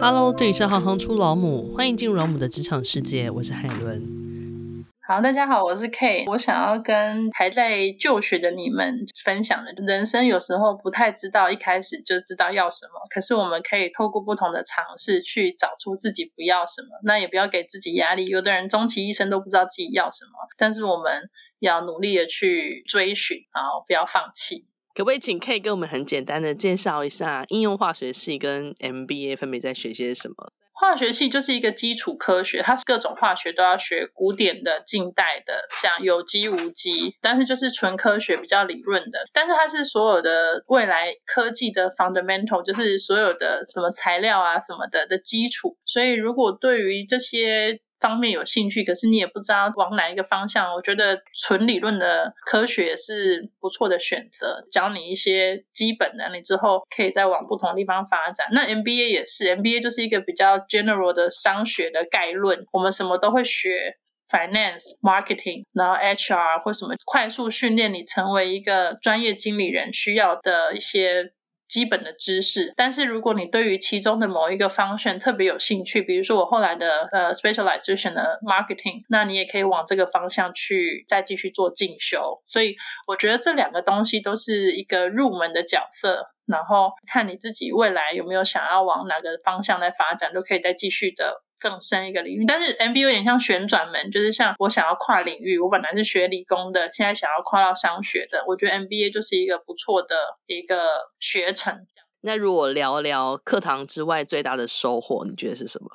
[0.00, 4.84] Hello，这里是行行出老母，欢迎进入老母的职场世界，我是海伦。
[5.06, 6.24] 好，大家好，我是 K。
[6.26, 16.88] 我想要跟还在就学的你们分享的，人生有时候不太知道一开始就知道要什么，可是我们可以透过不同的尝试去找出自己不要什么。
[17.04, 21.30] 那也不要给自己压力，有的人终其一生都不知道自己要什么，但是我们
[21.60, 24.66] 要努力的去追寻，然后不要放弃。
[24.94, 30.52] 可不可以请 K 跟我们很简单的介绍一下应用化学系跟 MBA 分别在学些什么？
[30.76, 45.76] 化学系就是一个基础科学，它是各种化学都要学，古典的、近代的，这样有机无机，但是就是纯科学比较理论的，但是它是所有的未来科技的 fundamental，就是所有的什么材料啊什么的的基础。
[45.84, 50.74] 所以如果对于这些方面有兴趣，可是你也不知道往哪一个方向。
[50.74, 58.46] 我觉得纯理论的科学是不错的选择，教你一些基本的，你之后可以再往不同的地方发展。
[58.52, 63.96] 那 MBA 也是，MBA 就是一个比较 general 的商学的概论，我们什么都会学
[64.28, 71.32] ，finance、marketing，然后 HR 或什么，快速训练你成为一个专业经理人需要的一些。
[71.68, 82.42] 基本的知识，但是如果你对于其中的某一个方向特别有兴趣，比如说我后来的呃 specialization 的 marketing，那你也可以往这个方向去再继续做进修。
[82.46, 82.76] 所以
[83.06, 91.43] 我觉得这两个东西都是一个入门的角色，然后看你自己未来有没有想要往哪个方向来发展，都可以再继续的。
[91.64, 100.14] 更深一个领域，但是 MBA 有点像旋转门，就是像我想要跨领域，我本来是学理工的，现在想要跨到商学的，我觉得 MBA 就是一个不错的
[100.46, 100.76] 一个
[101.18, 101.86] 学程。
[102.20, 105.88] 那如果聊聊课堂之外最大的收获，你觉得是什么？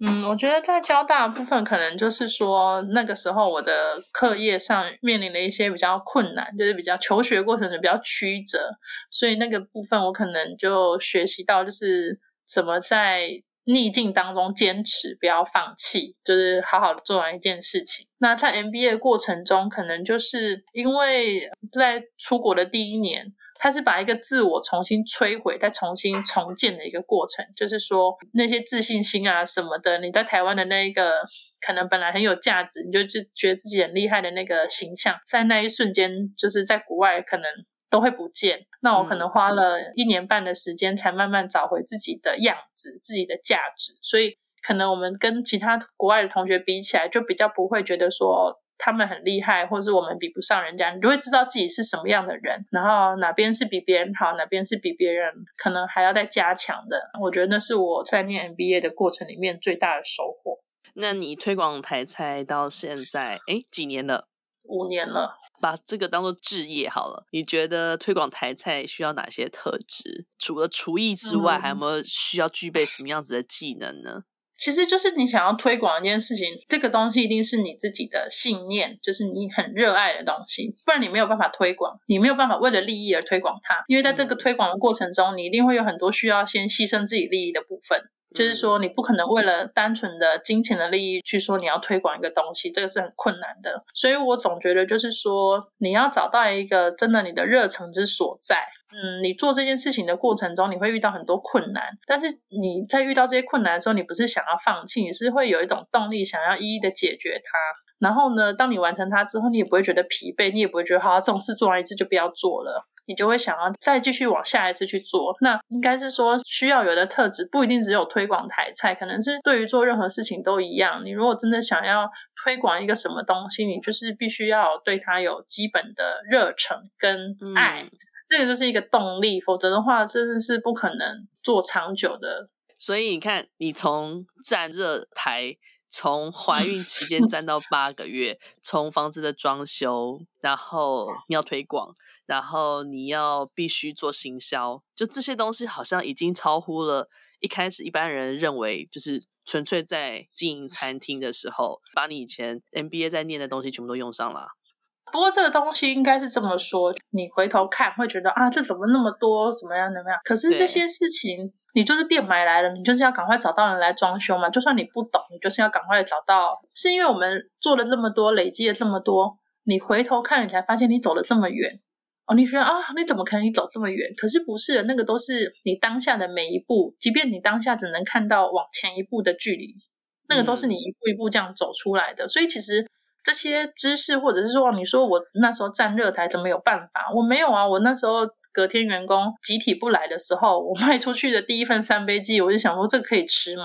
[0.00, 8.70] 嗯，我觉得在交大的部分，可能就是说那个时候我的课业上面临了一些比较困难，就是比较求学过程比较曲折，
[9.10, 12.18] 所以那个部分我可能就学习到就是
[12.50, 13.42] 怎么在。
[13.66, 18.06] 逆境当中坚持，不要放弃，就是好好的做完一件事情。
[18.18, 21.40] 那在 MBA 的过程中，可能就是因为
[21.72, 27.44] 在出国的第一年，他是把一个自我重新摧毁、再重新重建的一个过程。
[27.56, 31.22] 就是说，那些自信心啊什么的，你在台湾的那一个
[31.60, 37.44] 可能本来很有价值，你就自觉得自己很厉害的那个形象，在那一瞬间，就是在国外可能。
[37.88, 43.96] 都会不见，那我可能花了一年半的时间，才慢慢找回自己的样子、自己的价值。
[44.02, 50.92] 所以，可能我们跟其他国外的同学比起来，就比较不会觉得说他们很厉害，或者是我们比不上人家。
[50.92, 57.10] 你就会知道自己是什么样的人，然后哪边是比别人好，哪边是比别人可能还要再加强的。
[57.20, 60.58] 我觉得那是我在念 MBA 的过程里面最大的收获。
[60.94, 64.28] 那你推广台菜到现在，哎，几年了？
[64.68, 65.36] 五年了。
[65.60, 67.24] 把这个当做置业好了。
[67.32, 70.26] 你觉得推广台菜需要哪些特质？
[70.38, 74.24] 除了厨艺之外，嗯、还有没有需要具备什么样子的技能呢？
[74.58, 83.84] 其实就是你想要推广一件事情，这个东西一定是你自己的信念，就是你很热爱的东西，不然你没有办法推广，你没有办法为了利益而推广它。
[83.86, 88.02] 因为在这个推广的过程中，你一定会有很多需要先牺牲自己利益的部分。
[88.34, 93.84] 就是说，你不可能为了单纯的金钱的利益去说你要推广一个东西，这个是很困难的。
[93.94, 98.66] 所以我总觉得，就是说，你要找到一个真的你的热忱之所在。
[98.92, 107.58] 嗯，你做这件事情的过程中，你会遇到很多困难，但是你在遇到这些困难的时候，你不是想要放弃，你是会有一种动力，想要一一的解决它。
[107.98, 112.82] 然后呢，当你完成它之后，你也不会觉得疲惫，你也不会觉得好，这种事做完一次就不要做了。
[113.08, 121.04] 你就会想要再继续往下一次去做，那应该是说需要有的特质，不一定只有推广台菜，可能是对于做任何事情都一样。
[121.04, 122.10] 你如果真的想要
[122.42, 127.90] 推广一个什么东西，你就是必须要对它有基本的热忱跟爱，嗯、
[128.28, 132.48] 这个就是一个动力，否则的话真的是不可能做长久的。
[132.74, 135.56] 所以你看，你从站热台，
[135.96, 141.94] 从怀孕期间 站到八个月，从房子的装修，然后你要推广。
[142.26, 147.08] 然后你要必须做行销，就这些东西好像已经超乎了
[147.38, 154.48] 一开始一般人认为，就是纯粹在经营餐厅的时候，把你以前 MBA 在念的东西全部都用上了。
[155.16, 160.20] 不过这个东西应该是这么说，你回头看会觉得啊，这怎么那么多，怎么样怎么样？
[160.22, 164.50] 可是这些事情你就是店买来了，你就是要赶快找到人来装修嘛。
[164.50, 166.54] 就算你不懂，你就是要赶快找到。
[166.74, 171.80] 是因为我们做了这么多，累积了这么多，你回头看，你才发现你走了这么远。
[172.26, 174.12] 哦，你觉得啊，你怎么可能你走这么远？
[174.18, 179.76] 可是不是，那个都是你当下的每一步，即便你当下只能看到往前一步的距离，
[180.28, 182.26] 那个都是你一步一步这样走出来的。
[182.26, 182.86] 嗯、所以其实
[183.26, 187.10] 这些知识，或者是说，你说我那时候站热台怎么有办法？
[187.12, 188.20] 我没有啊，我那时候
[188.52, 193.64] 隔天员工集体不来的时候，我卖出去的第一份三杯鸡，我就想说这个可以吃吗？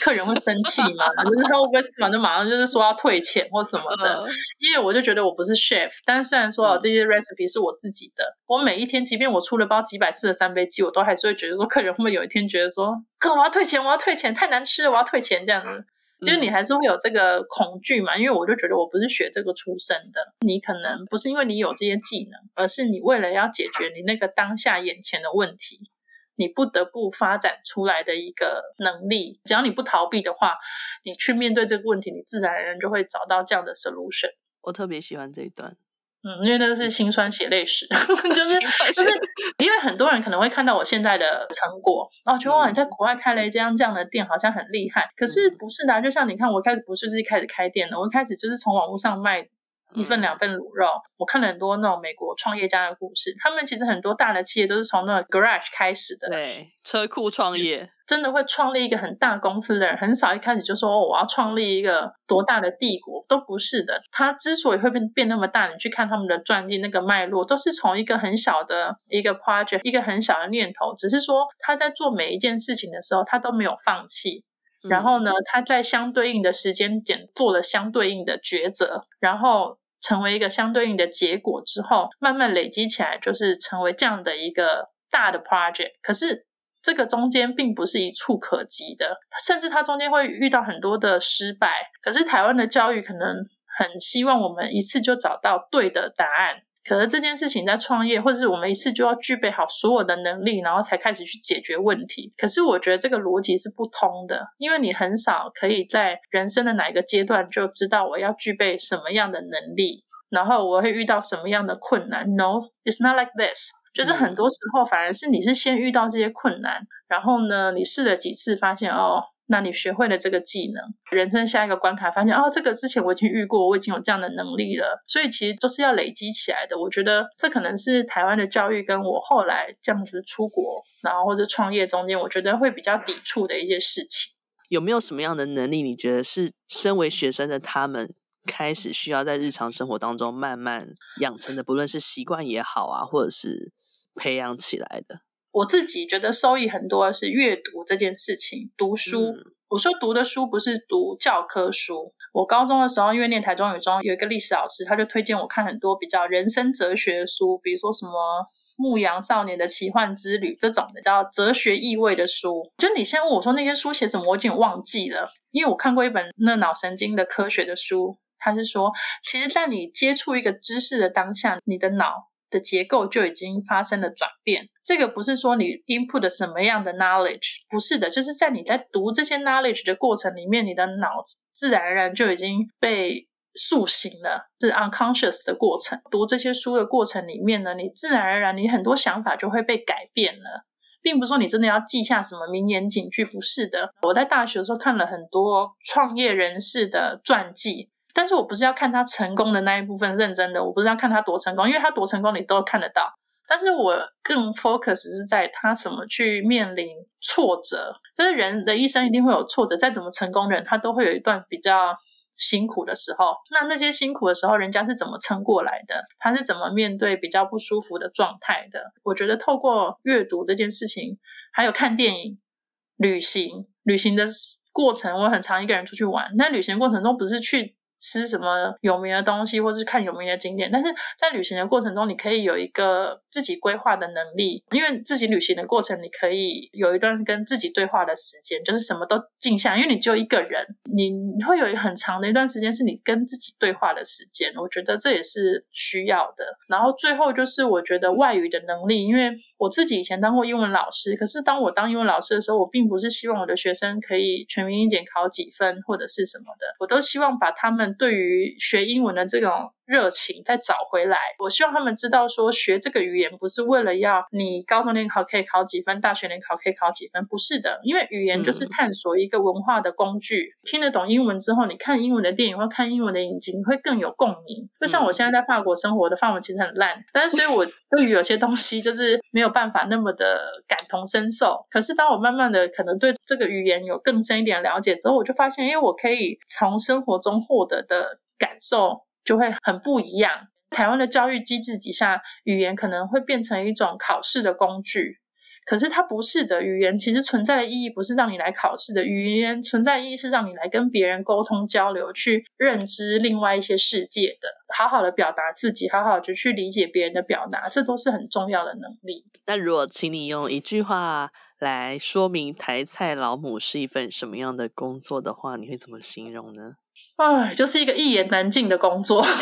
[0.00, 1.04] 客人会生气吗？
[1.28, 4.24] 就是他会不会吃完就马上就是说要退钱或什么的？
[4.60, 15.84] 因为我就觉得我不是 chef，但是虽然说这些 recipe 是我自己的，我每一天即便我出了包几百次的三杯鸡，我都还是会觉得说客人会不会有一天觉得说，哥我要退钱，我要退钱，太难吃了，我要退钱这样子。
[16.20, 25.90] 因为你还是会有这个恐惧嘛，因为我就觉得我不是学这个出身的，你可能不是因为你有这些技能，而是你为了要解决你那个当下眼前的问题。
[26.38, 30.58] 你不得不发展出来的一个能力，只要你不逃避的话，
[31.02, 34.28] 你去面对这个问题，你自然而然就会找到这样的 solution。
[34.60, 35.74] 我特别喜欢这一段，
[36.22, 37.86] 嗯，因为那个是辛酸血泪史，
[38.34, 38.58] 就是
[38.92, 39.10] 就是
[39.58, 45.04] 因为很多人可能会看到我现在的成果，哦，觉得哇，你在国外开了一家这样的店，好像很厉害。
[45.16, 49.46] 可是不是的啊，就像你看，我一开始不是是一开始开店的，我一开始就是从网络上卖。
[49.94, 50.88] 一份两份卤肉，
[51.18, 64.00] 我看了很多那种美国创业家的故事，他们其实很多大的企业都是从那个 garage 开始的，对，车库创业，真的会创立一个很大公司的人，很少一开始就说哦，我要创立一个多大的帝国，都不是的。
[64.10, 74.44] 他之所以会变变那么大，你去看他们的传记，那个脉络都是从一个很小的一个 project，一个很小的念头，只是说他在做每一件事情的时候，他都没有放弃。
[74.88, 85.92] 然后呢，他在相对应的时间点做了相对应的抉择，然后成为一个相对应的结果之后，慢慢累积起来，就是成为这样的一个大的 project。
[86.02, 86.46] 可是
[86.82, 91.90] 这个中间并不是一触可及的，甚至它中间会遇到很多的失败。
[92.00, 93.36] 可是台湾的教育可能
[93.76, 96.62] 很希望我们一次就找到对的答案。
[96.86, 102.32] 可是这件事情在创业，或者是我们一次就要具备好所有的能力，然后才开始去解决问题。
[102.36, 112.24] 可是我觉得这个逻辑是不通的，因为你很少可以在人生的哪一个阶段就知道我要具备什么样的能力，然后我会遇到什么样的困难。
[112.36, 113.70] No, it's not like this。
[113.92, 119.24] 就是很多时候反而是你是先遇到这些困难，然后呢，你试了几次，发现哦。
[119.48, 126.78] 那你学会了这个技能，人生下一个关卡，发现哦，这个之前我已经遇过，我已经有这样的能力了，所以其实都是要累积起来的。
[126.78, 134.34] 我觉得这可能是台湾的教育跟我后来这样子出国，然后或者创业中间，我觉得会比较抵触的一些事情。
[134.68, 138.12] 有没有什么样的能力，你觉得是身为学生的他们
[138.44, 140.88] 开始需要在日常生活当中慢慢
[141.20, 143.70] 养成的，不论是习惯也好啊，或者是
[144.16, 145.20] 培养起来的？
[145.56, 149.30] 我自己觉得收益很多的是阅读这件事情，读书。
[149.30, 149.34] 嗯、
[149.68, 152.12] 我说读的书不是读教科书。
[152.34, 158.12] 我高中的时候，因为念台中语中有一个历史老师，他就推荐我看很多比较人生哲学的书，比如说什么
[158.76, 162.70] 《牧羊少年的奇幻之旅》这种的，叫哲学意味的书。
[162.76, 168.92] 就你先问我说那些书写什么，我已经忘记了，因为我看过一本那脑神经的科学的书，他是说，
[169.24, 174.68] 其实在你接触一个知识的当下，你的脑的结构就已经发生了转变。
[174.86, 186.00] 这个不是说你 input 的什么样的 knowledge，不是的，就是在你在读这些 knowledge 的过程里面，你的脑自然而然就已经被塑形了，是 unconscious 的过程。
[186.08, 190.64] 读这些书的过程里面呢，你自然而然你很多想法就会被改变了，
[191.02, 193.92] 并不是说你真的要记下什么名言警句，不是的。
[194.02, 197.90] 我在大学的时候看了很多创业人士的传记。
[198.14, 203.12] 但是我不是要看他成功的那一部分，认真的，我不是要看他多成功，因为他多成功你都看得到。
[203.48, 206.88] 但是我更 focus 是在他怎么去面临
[207.20, 211.94] 挫折，就是人的一生一定会有挫折，再怎么成功的人，他都会有一段比较
[212.36, 213.34] 辛苦的时候。
[213.50, 216.04] 那那些辛苦的时候，人家是怎么撑过来的？
[216.18, 218.92] 他是怎么面对比较不舒服的状态的？
[219.04, 221.18] 我觉得透过阅读这件事情，
[221.52, 222.38] 还有看电影、
[222.96, 224.26] 旅行，旅行的
[224.72, 226.32] 过程，我很常一个人出去玩。
[226.36, 227.76] 那旅行过程中不是去。
[228.06, 246.44] 吃什么有名的东西，或者是看有名的景点，但是在旅行的过程中，你可以有一个自己规划的能力，因为自己旅行的过程，你可以有一段跟自己对话的时间，就是什么都静下，因为你就一个人，你会有很长的一段时间是你跟自己对话的时间，我觉得这也是需要的。
[246.68, 257.95] 然后最后就是我觉得外语的能力，因为我自己以前当过英文老师，可是当我当英文老师的时候，我并不是希望我的学生可以全民英检考几分或者是什么的，我都希望把他们。
[257.98, 259.72] 对于学英文的这种。
[259.86, 267.80] 热情再找回来，我希望他们知道说，学这个语言不是为了要你高中联考可以考几分，大学联考可以考几分，不是的。
[267.84, 270.54] 因为语言就是探索一个文化的工具。
[270.56, 274.68] 嗯、听得懂英文之后，你看英文的电影或看英文的影集，你会更有共鸣。
[274.80, 281.64] 就像我现在在法国生活，的法文其实很烂，但是所以我 对于有些东西就是没有办法那么的感同身受。
[281.70, 289.05] 可是当我慢慢的可能对这个语言有更深一点了解之后，我就发现，因为我可以从生活中获得的感受。
[289.26, 290.48] 就会很不一样。
[290.70, 295.18] 台湾的教育机制底下，语言可能会变成一种考试的工具。
[295.64, 309.24] 可是它不是的，语言其实存在的意义不是让你来考试的，语言存在意义是让你来跟别人沟通交流，去认知另外一些世界的，好好的表达自己，好好的去理解别人的表达，这都是很重要的能力。
[309.46, 316.74] 那如果请你用一句话来说明台菜老母是一份什么样的工作的话，你会怎么形容呢？
[317.16, 319.24] 哎，就是一个一言难尽的工作。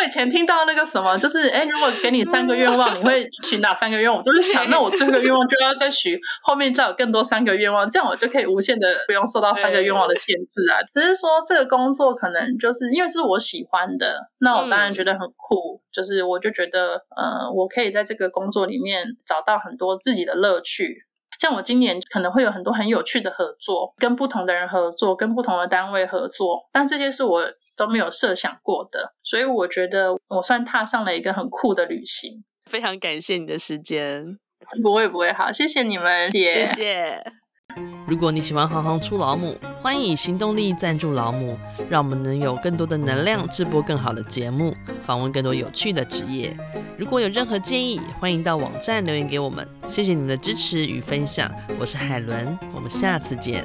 [0.00, 4.18] 我以前听到那个什么，就是哎，如果给你三个愿望， 你会许哪三个愿望？
[4.18, 10.80] 我就是想，那我这个愿望就要再许，后面再有更多三个愿望，这样我就可以无限的不用受到三个愿望的限制啊。
[10.94, 21.04] 只是说这个工作可能就是因为是我喜欢的，那我当然觉得很酷，就是我就觉得呃，我可以在这个工作里面找到很多自己的乐趣。
[21.38, 27.44] 像我今年可能会有很多很有趣的合作，跟不同的人合作，跟不同的单位合作，但这些是我。
[27.80, 32.44] 都没有设想过的，所以我觉得我算踏上了一个很酷的旅行。
[32.70, 34.22] 非常感谢你的时间，
[34.82, 37.24] 不会不会，好，谢谢你们，谢谢。
[38.06, 41.56] 如果你喜欢行行出老母，欢迎以行动力赞助老母，
[41.88, 46.54] 让我们能有更多的能量制播更好的节目，访问更多有趣的职业。
[46.98, 49.66] 如果有任何建议，欢迎到网站留言给我们。
[49.88, 53.64] 谢谢你们的支持与分享，我是海伦，我们下次见。